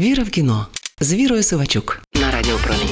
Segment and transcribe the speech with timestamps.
[0.00, 0.66] Віра в кіно
[1.00, 2.88] з Вірою Сивачук на Радіопромінь.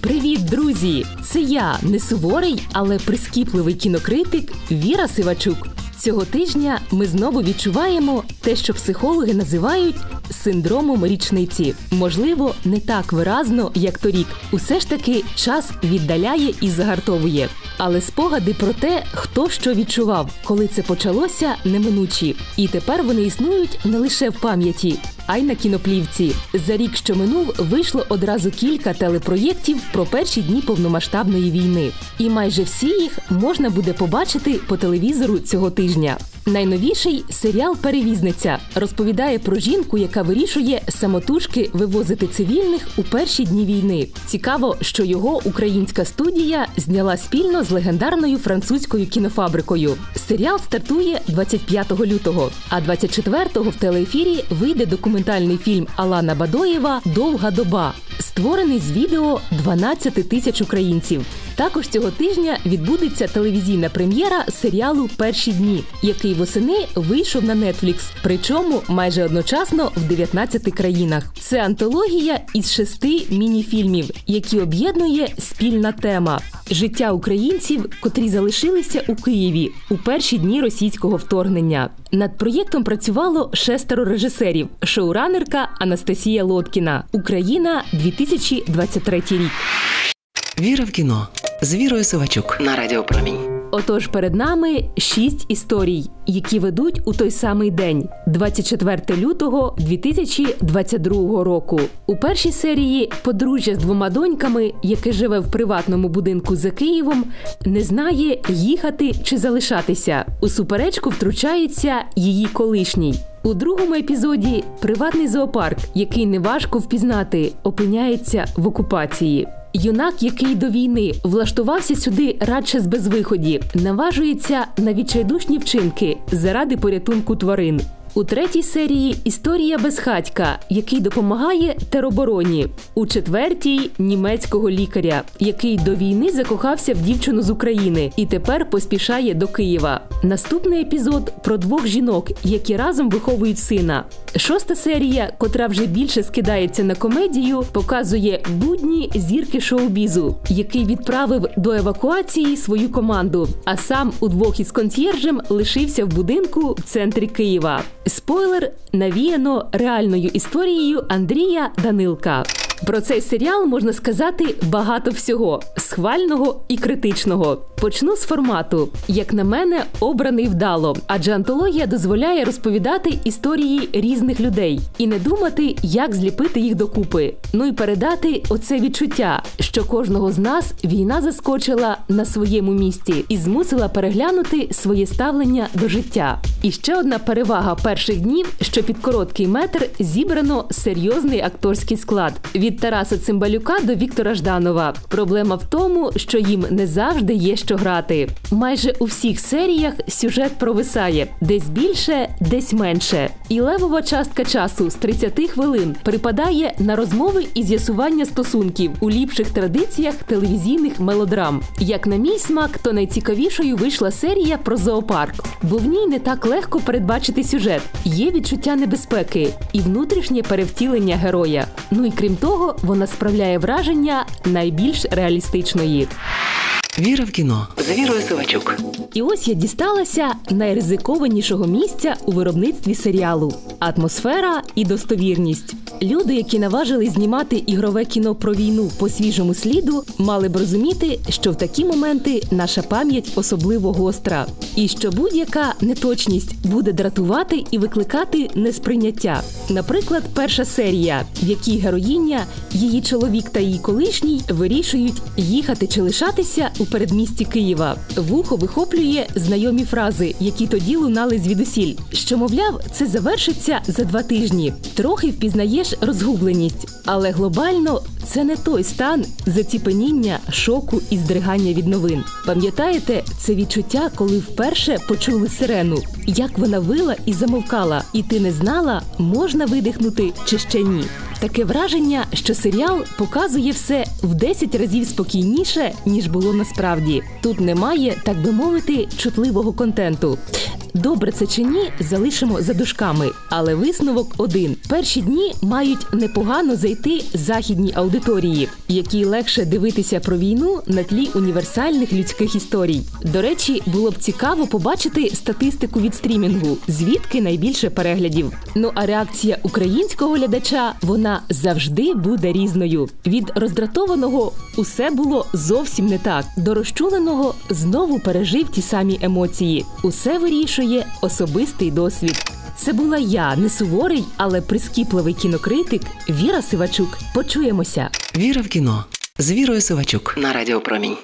[0.00, 1.06] Привіт, друзі!
[1.24, 5.68] Це я не суворий, але прискіпливий кінокритик Віра Сивачук.
[5.98, 9.96] Цього тижня ми знову відчуваємо те, що психологи називають
[10.30, 11.74] синдромом річниці.
[11.90, 14.26] Можливо, не так виразно, як торік.
[14.52, 17.48] Усе ж таки час віддаляє і загартовує.
[17.78, 22.36] Але спогади про те, хто що відчував, коли це почалося, неминучі.
[22.56, 26.32] І тепер вони існують не лише в пам'яті, а й на кіноплівці.
[26.66, 31.90] За рік, що минув, вийшло одразу кілька телепроєктів про перші дні повномасштабної війни.
[32.18, 36.16] І майже всі їх можна буде побачити по телевізору цього тижня.
[36.48, 44.08] Найновіший серіал Перевізниця розповідає про жінку, яка вирішує самотужки вивозити цивільних у перші дні війни.
[44.26, 49.94] Цікаво, що його українська студія зняла спільно з легендарною французькою кінофабрикою.
[50.28, 57.94] Серіал стартує 25 лютого, а 24-го в телеефірі вийде документальний фільм Алана Бадоєва Довга доба,
[58.20, 61.26] створений з відео 12 тисяч українців.
[61.56, 68.82] Також цього тижня відбудеться телевізійна прем'єра серіалу Перші дні, який восени вийшов на Netflix, причому
[68.88, 71.24] майже одночасно в 19 країнах.
[71.38, 76.40] Це антологія із шести міні-фільмів, які об'єднує спільна тема
[76.70, 81.90] життя українців, котрі залишилися у Києві у перші дні російського вторгнення.
[82.12, 89.50] Над проєктом працювало шестеро режисерів: шоуранерка Анастасія Лоткіна, Україна 2023 рік.
[90.60, 91.28] Віра в кіно
[91.62, 93.38] з Вірою Сивачук на Радіопромінь.
[93.70, 101.80] Отож, перед нами шість історій, які ведуть у той самий день, 24 лютого 2022 року.
[102.06, 107.24] У першій серії подружжя з двома доньками, яке живе в приватному будинку за Києвом,
[107.66, 110.24] не знає їхати чи залишатися.
[110.40, 113.14] У суперечку втручається її колишній.
[113.42, 119.48] У другому епізоді приватний зоопарк, який неважко впізнати, опиняється в окупації.
[119.76, 127.36] Юнак, який до війни влаштувався сюди радше з безвиході, наважується на відчайдушні вчинки заради порятунку
[127.36, 127.80] тварин.
[128.16, 132.68] У третій серії історія безхатька, який допомагає теробороні.
[132.94, 139.34] У четвертій німецького лікаря, який до війни закохався в дівчину з України і тепер поспішає
[139.34, 140.00] до Києва.
[140.22, 144.04] Наступний епізод про двох жінок, які разом виховують сина.
[144.36, 151.72] Шоста серія, котра вже більше скидається на комедію, показує будні зірки шоу-бізу, який відправив до
[151.72, 153.48] евакуації свою команду.
[153.64, 157.82] А сам удвох із консьєржем лишився в будинку в центрі Києва.
[158.06, 162.44] Спойлер навіяно реальною історією Андрія Данилка.
[162.86, 167.62] Про цей серіал можна сказати багато всього схвального і критичного.
[167.80, 174.80] Почну з формату, як на мене, обраний вдало, адже антологія дозволяє розповідати історії різних людей
[174.98, 177.34] і не думати, як зліпити їх докупи.
[177.52, 183.36] Ну і передати оце відчуття, що кожного з нас війна заскочила на своєму місці і
[183.36, 186.42] змусила переглянути своє ставлення до життя.
[186.62, 192.80] І ще одна перевага перших днів, що під короткий метр зібрано серйозний акторський склад від
[192.80, 194.94] Тараса Цимбалюка до Віктора Жданова.
[195.08, 198.28] Проблема в тому, що їм не завжди є що грати.
[198.50, 203.30] Майже у всіх серіях сюжет провисає десь більше, десь менше.
[203.48, 209.50] І левова частка часу з 30 хвилин припадає на розмови і з'ясування стосунків у ліпших
[209.50, 211.62] традиціях телевізійних мелодрам.
[211.78, 216.46] Як на мій смак, то найцікавішою вийшла серія про зоопарк, бо в ній не так
[216.46, 217.82] легко передбачити сюжет.
[218.04, 221.66] Є відчуття небезпеки і внутрішнє перевтілення героя.
[221.90, 226.08] Ну і крім того, вона справляє враження найбільш реалістичної.
[226.98, 228.76] Віра в кіно з Вірою Сивачук.
[229.14, 235.74] І ось я дісталася найризикованішого місця у виробництві серіалу атмосфера і достовірність.
[236.02, 241.52] Люди, які наважили знімати ігрове кіно про війну по свіжому сліду, мали б розуміти, що
[241.52, 244.46] в такі моменти наша пам'ять особливо гостра,
[244.76, 249.42] і що будь-яка неточність буде дратувати і викликати несприйняття.
[249.70, 256.70] Наприклад, перша серія, в якій героїня, її чоловік та її колишній вирішують їхати чи лишатися
[256.78, 257.96] у передмісті Києва.
[258.16, 261.94] Вухо вихоплює знайомі фрази, які тоді лунали звідусіль.
[262.12, 264.72] Що, мовляв, це завершиться за два тижні.
[264.94, 272.24] Трохи впізнаєш розгубленість, але глобально це не той стан заціпеніння, шоку і здригання від новин.
[272.46, 278.52] Пам'ятаєте це відчуття, коли вперше почули сирену, як вона вила і замовкала, і ти не
[278.52, 281.04] знала, можна видихнути чи ще ні.
[281.40, 287.22] Таке враження, що серіал показує все в 10 разів спокійніше, ніж було насправді.
[287.42, 290.38] Тут немає, так би мовити, чутливого контенту.
[291.02, 293.30] Добре це чи ні, залишимо за дужками.
[293.48, 300.80] Але висновок один: перші дні мають непогано зайти західній аудиторії, якій легше дивитися про війну
[300.86, 303.02] на тлі універсальних людських історій.
[303.32, 308.52] До речі, було б цікаво побачити статистику від стрімінгу, звідки найбільше переглядів.
[308.74, 313.08] Ну а реакція українського глядача вона завжди буде різною.
[313.26, 316.44] Від роздратованого усе було зовсім не так.
[316.56, 319.84] До розчуленого знову пережив ті самі емоції.
[320.02, 320.85] Усе вирішує
[321.22, 322.50] особистий досвід.
[322.76, 327.18] Це була я, не суворий, але прискіпливий кінокритик Віра Сивачук.
[327.34, 328.10] Почуємося.
[328.36, 329.04] Віра в кіно
[329.38, 331.16] з Вірою Сивачук на Радіо Промінь.